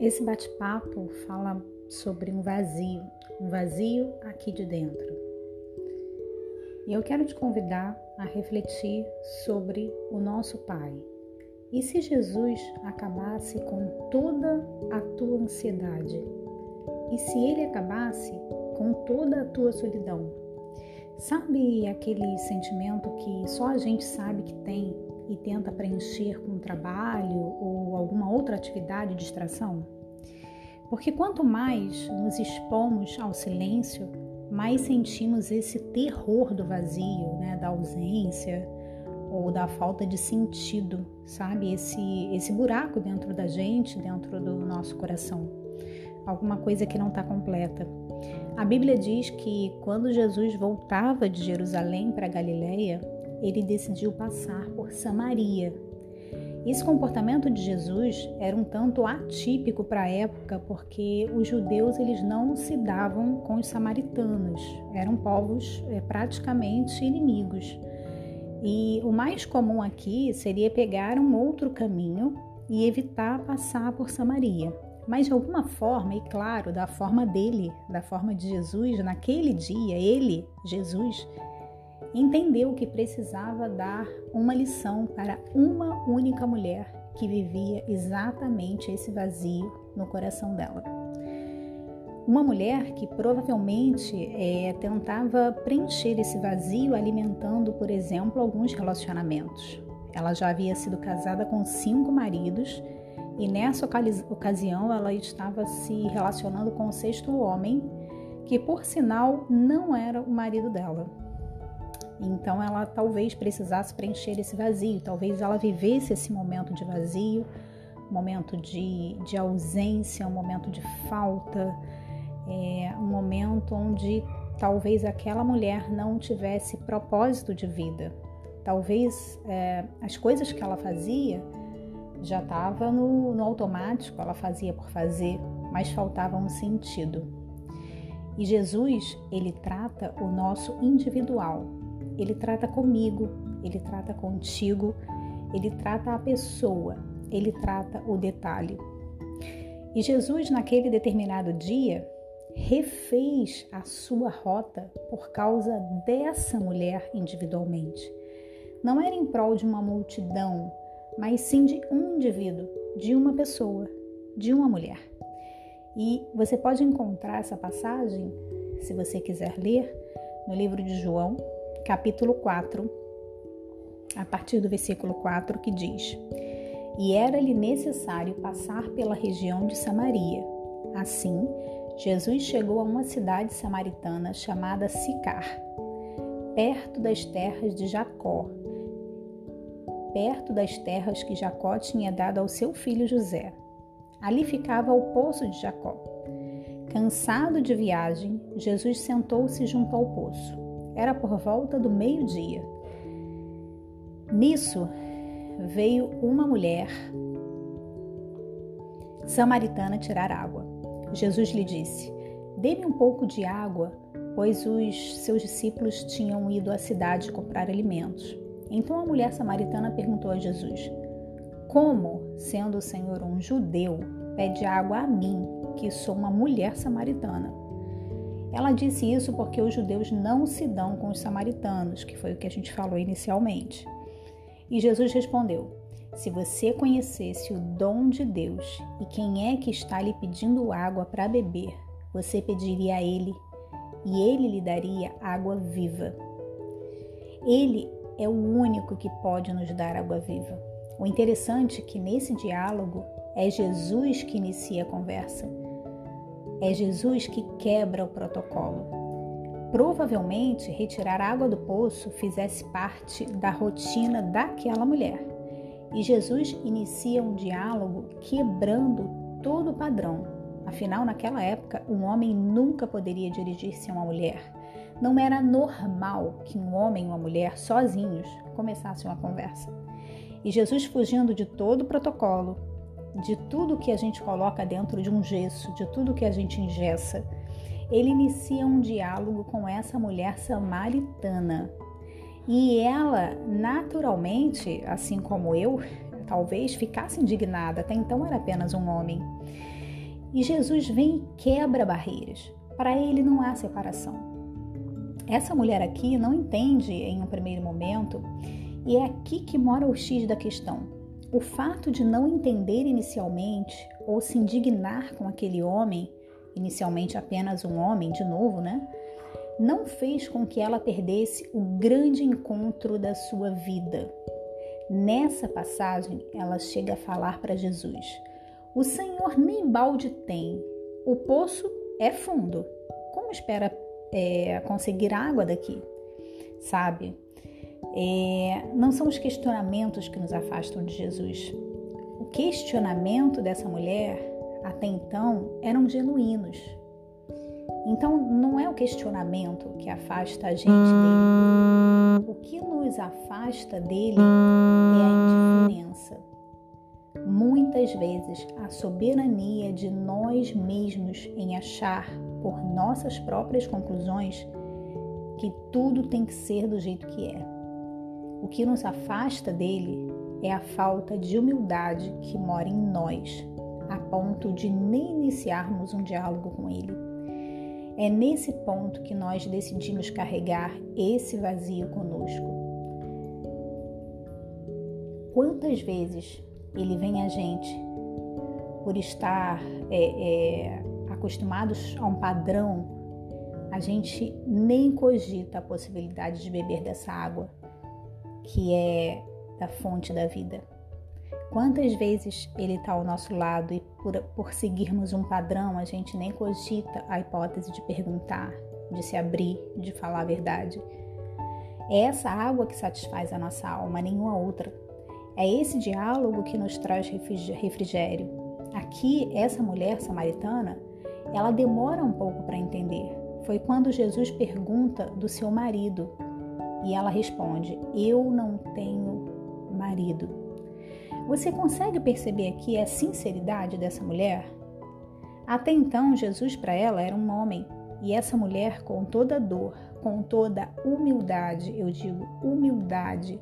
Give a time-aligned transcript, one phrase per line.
[0.00, 3.02] Esse bate-papo fala sobre um vazio,
[3.38, 5.14] um vazio aqui de dentro.
[6.86, 9.04] E eu quero te convidar a refletir
[9.44, 10.90] sobre o nosso Pai.
[11.70, 16.18] E se Jesus acabasse com toda a tua ansiedade?
[17.12, 18.32] E se ele acabasse
[18.78, 20.32] com toda a tua solidão?
[21.18, 24.96] Sabe aquele sentimento que só a gente sabe que tem
[25.30, 29.86] e tenta preencher com trabalho ou alguma outra atividade de distração?
[30.90, 34.08] Porque quanto mais nos expomos ao silêncio,
[34.50, 38.68] mais sentimos esse terror do vazio, né, da ausência
[39.30, 41.72] ou da falta de sentido, sabe?
[41.72, 45.48] Esse esse buraco dentro da gente, dentro do nosso coração.
[46.26, 47.86] Alguma coisa que não está completa.
[48.56, 53.00] A Bíblia diz que quando Jesus voltava de Jerusalém para Galiléia,
[53.42, 55.72] ele decidiu passar por Samaria.
[56.66, 62.22] Esse comportamento de Jesus era um tanto atípico para a época, porque os judeus eles
[62.22, 64.60] não se davam com os samaritanos,
[64.94, 67.78] eram povos é, praticamente inimigos.
[68.62, 72.34] E o mais comum aqui seria pegar um outro caminho
[72.68, 74.70] e evitar passar por Samaria.
[75.08, 79.96] Mas de alguma forma, e claro, da forma dele, da forma de Jesus, naquele dia,
[79.96, 81.26] ele, Jesus,
[82.14, 89.72] entendeu que precisava dar uma lição para uma única mulher que vivia exatamente esse vazio
[89.96, 90.82] no coração dela.
[92.26, 99.82] Uma mulher que provavelmente é, tentava preencher esse vazio alimentando, por exemplo, alguns relacionamentos.
[100.12, 102.82] Ela já havia sido casada com cinco maridos
[103.38, 107.82] e nessa ocasião ela estava se relacionando com o sexto homem,
[108.44, 111.19] que por sinal não era o marido dela.
[112.20, 117.46] Então ela talvez precisasse preencher esse vazio, talvez ela vivesse esse momento de vazio,
[118.10, 121.74] momento de, de ausência, um momento de falta,
[122.46, 124.22] é, um momento onde
[124.58, 128.12] talvez aquela mulher não tivesse propósito de vida.
[128.64, 131.42] Talvez é, as coisas que ela fazia
[132.22, 135.40] já estava no, no automático, ela fazia por fazer,
[135.72, 137.40] mas faltava um sentido.
[138.36, 141.64] E Jesus, ele trata o nosso individual,
[142.22, 143.28] ele trata comigo,
[143.62, 144.94] ele trata contigo,
[145.54, 146.96] ele trata a pessoa,
[147.30, 148.78] ele trata o detalhe.
[149.94, 152.08] E Jesus, naquele determinado dia,
[152.54, 158.12] refez a sua rota por causa dessa mulher individualmente.
[158.82, 160.72] Não era em prol de uma multidão,
[161.18, 163.88] mas sim de um indivíduo, de uma pessoa,
[164.36, 164.98] de uma mulher.
[165.96, 168.32] E você pode encontrar essa passagem,
[168.80, 169.92] se você quiser ler,
[170.46, 171.36] no livro de João,
[171.84, 172.90] capítulo 4,
[174.16, 176.18] a partir do versículo 4, que diz:
[176.98, 180.44] E era-lhe necessário passar pela região de Samaria.
[180.94, 181.48] Assim,
[181.96, 185.44] Jesus chegou a uma cidade samaritana chamada Sicar,
[186.54, 188.46] perto das terras de Jacó,
[190.12, 193.52] perto das terras que Jacó tinha dado ao seu filho José.
[194.20, 195.96] Ali ficava o poço de Jacó.
[196.92, 200.69] Cansado de viagem, Jesus sentou-se junto ao poço.
[200.94, 202.62] Era por volta do meio-dia.
[204.32, 204.88] Nisso
[205.58, 206.88] veio uma mulher
[209.26, 210.64] samaritana tirar água.
[211.12, 212.12] Jesus lhe disse:
[212.58, 213.92] Dê-me um pouco de água,
[214.34, 218.38] pois os seus discípulos tinham ido à cidade comprar alimentos.
[218.70, 220.90] Então a mulher samaritana perguntou a Jesus:
[221.68, 224.00] Como, sendo o Senhor um judeu,
[224.36, 225.46] pede água a mim,
[225.76, 227.52] que sou uma mulher samaritana?
[228.52, 232.36] Ela disse isso porque os judeus não se dão com os samaritanos, que foi o
[232.36, 233.86] que a gente falou inicialmente.
[234.70, 235.76] E Jesus respondeu:
[236.14, 241.04] Se você conhecesse o dom de Deus e quem é que está lhe pedindo água
[241.04, 241.72] para beber,
[242.12, 243.32] você pediria a ele
[244.04, 246.14] e ele lhe daria água viva.
[247.46, 247.88] Ele
[248.18, 250.58] é o único que pode nos dar água viva.
[250.98, 253.04] O interessante é que nesse diálogo
[253.34, 255.48] é Jesus que inicia a conversa.
[256.60, 258.86] É Jesus que quebra o protocolo.
[259.72, 265.24] Provavelmente, retirar água do poço fizesse parte da rotina daquela mulher.
[265.94, 269.08] E Jesus inicia um diálogo quebrando
[269.42, 270.26] todo o padrão.
[270.66, 274.52] Afinal, naquela época, um homem nunca poderia dirigir-se a uma mulher.
[275.00, 279.72] Não era normal que um homem e uma mulher sozinhos começassem uma conversa.
[280.44, 282.58] E Jesus, fugindo de todo o protocolo,
[283.16, 286.60] de tudo que a gente coloca dentro de um gesso, de tudo que a gente
[286.60, 287.24] ingessa,
[287.90, 291.70] ele inicia um diálogo com essa mulher samaritana.
[292.46, 295.80] E ela, naturalmente, assim como eu,
[296.26, 299.20] talvez ficasse indignada, até então era apenas um homem.
[300.32, 302.52] E Jesus vem e quebra barreiras.
[302.76, 304.14] Para ele não há separação.
[305.26, 308.22] Essa mulher aqui não entende em um primeiro momento,
[308.86, 310.99] e é aqui que mora o X da questão.
[311.32, 316.10] O fato de não entender inicialmente ou se indignar com aquele homem,
[316.56, 318.88] inicialmente apenas um homem, de novo, né?
[319.58, 324.12] Não fez com que ela perdesse o grande encontro da sua vida.
[324.88, 328.06] Nessa passagem, ela chega a falar para Jesus:
[328.74, 330.60] O Senhor nem balde tem,
[331.06, 332.66] o poço é fundo.
[333.12, 333.72] Como espera
[334.12, 335.80] é, conseguir água daqui?
[336.58, 337.14] Sabe?
[337.94, 341.54] É, não são os questionamentos que nos afastam de Jesus.
[342.20, 344.18] O questionamento dessa mulher,
[344.62, 346.58] até então, eram genuínos.
[347.86, 352.24] Então, não é o questionamento que afasta a gente dele.
[352.26, 356.20] O que nos afasta dele é a indiferença.
[357.26, 362.06] Muitas vezes, a soberania de nós mesmos em achar,
[362.42, 364.46] por nossas próprias conclusões,
[365.38, 367.59] que tudo tem que ser do jeito que é.
[368.42, 370.10] O que nos afasta dele
[370.42, 373.46] é a falta de humildade que mora em nós,
[373.88, 376.92] a ponto de nem iniciarmos um diálogo com ele.
[377.98, 382.48] É nesse ponto que nós decidimos carregar esse vazio conosco.
[385.34, 386.42] Quantas vezes
[386.74, 387.68] ele vem a gente
[388.84, 389.60] por estar
[389.90, 392.88] é, é, acostumados a um padrão,
[393.70, 397.50] a gente nem cogita a possibilidade de beber dessa água
[398.44, 399.22] que é
[399.58, 400.62] da fonte da vida.
[401.50, 406.16] Quantas vezes ele está ao nosso lado e por, por seguirmos um padrão a gente
[406.16, 408.52] nem cogita a hipótese de perguntar,
[408.92, 410.80] de se abrir, de falar a verdade.
[411.90, 414.72] É essa água que satisfaz a nossa alma, nenhuma outra.
[415.36, 418.28] É esse diálogo que nos traz refrigério.
[418.72, 420.78] Aqui, essa mulher samaritana,
[421.34, 423.10] ela demora um pouco para entender.
[423.44, 426.10] Foi quando Jesus pergunta do seu marido
[426.84, 430.28] e ela responde: Eu não tenho marido.
[431.26, 434.44] Você consegue perceber aqui a sinceridade dessa mulher?
[435.46, 437.66] Até então, Jesus para ela era um homem
[438.02, 443.38] e essa mulher, com toda dor, com toda humildade, eu digo humildade,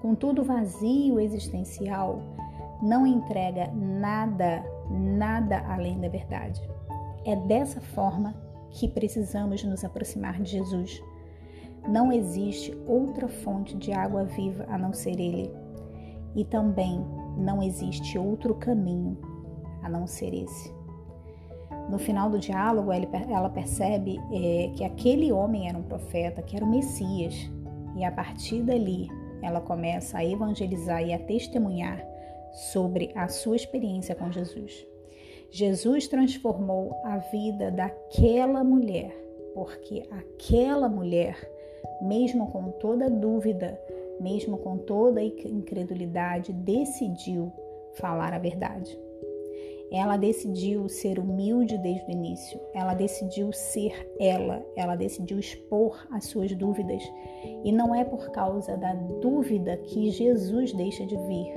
[0.00, 2.20] com todo vazio existencial,
[2.80, 6.62] não entrega nada, nada além da verdade.
[7.24, 8.34] É dessa forma
[8.70, 11.02] que precisamos nos aproximar de Jesus
[11.88, 15.50] não existe outra fonte de água viva a não ser Ele,
[16.34, 17.04] e também
[17.36, 19.16] não existe outro caminho
[19.82, 20.74] a não ser esse.
[21.88, 26.64] No final do diálogo, ela percebe é, que aquele homem era um profeta, que era
[26.64, 27.50] o Messias,
[27.96, 29.08] e a partir dali
[29.42, 32.04] ela começa a evangelizar e a testemunhar
[32.72, 34.86] sobre a sua experiência com Jesus.
[35.50, 39.16] Jesus transformou a vida daquela mulher,
[39.54, 41.38] porque aquela mulher
[42.00, 43.80] mesmo com toda dúvida,
[44.20, 47.52] mesmo com toda incredulidade, decidiu
[47.94, 48.98] falar a verdade.
[49.90, 56.24] Ela decidiu ser humilde desde o início, ela decidiu ser ela, ela decidiu expor as
[56.24, 57.02] suas dúvidas.
[57.64, 61.54] E não é por causa da dúvida que Jesus deixa de vir.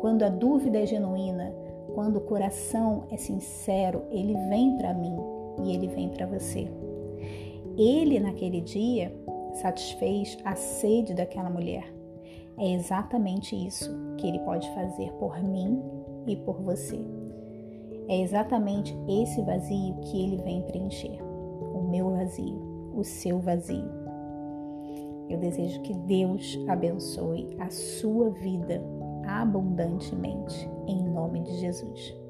[0.00, 1.54] Quando a dúvida é genuína,
[1.94, 5.16] quando o coração é sincero, ele vem para mim
[5.64, 6.68] e ele vem para você.
[7.76, 9.12] Ele, naquele dia,
[9.54, 11.92] satisfez a sede daquela mulher.
[12.58, 15.82] É exatamente isso que ele pode fazer por mim
[16.26, 17.00] e por você.
[18.08, 21.18] É exatamente esse vazio que ele vem preencher.
[21.74, 23.90] O meu vazio, o seu vazio.
[25.28, 28.82] Eu desejo que Deus abençoe a sua vida
[29.26, 32.21] abundantemente, em nome de Jesus.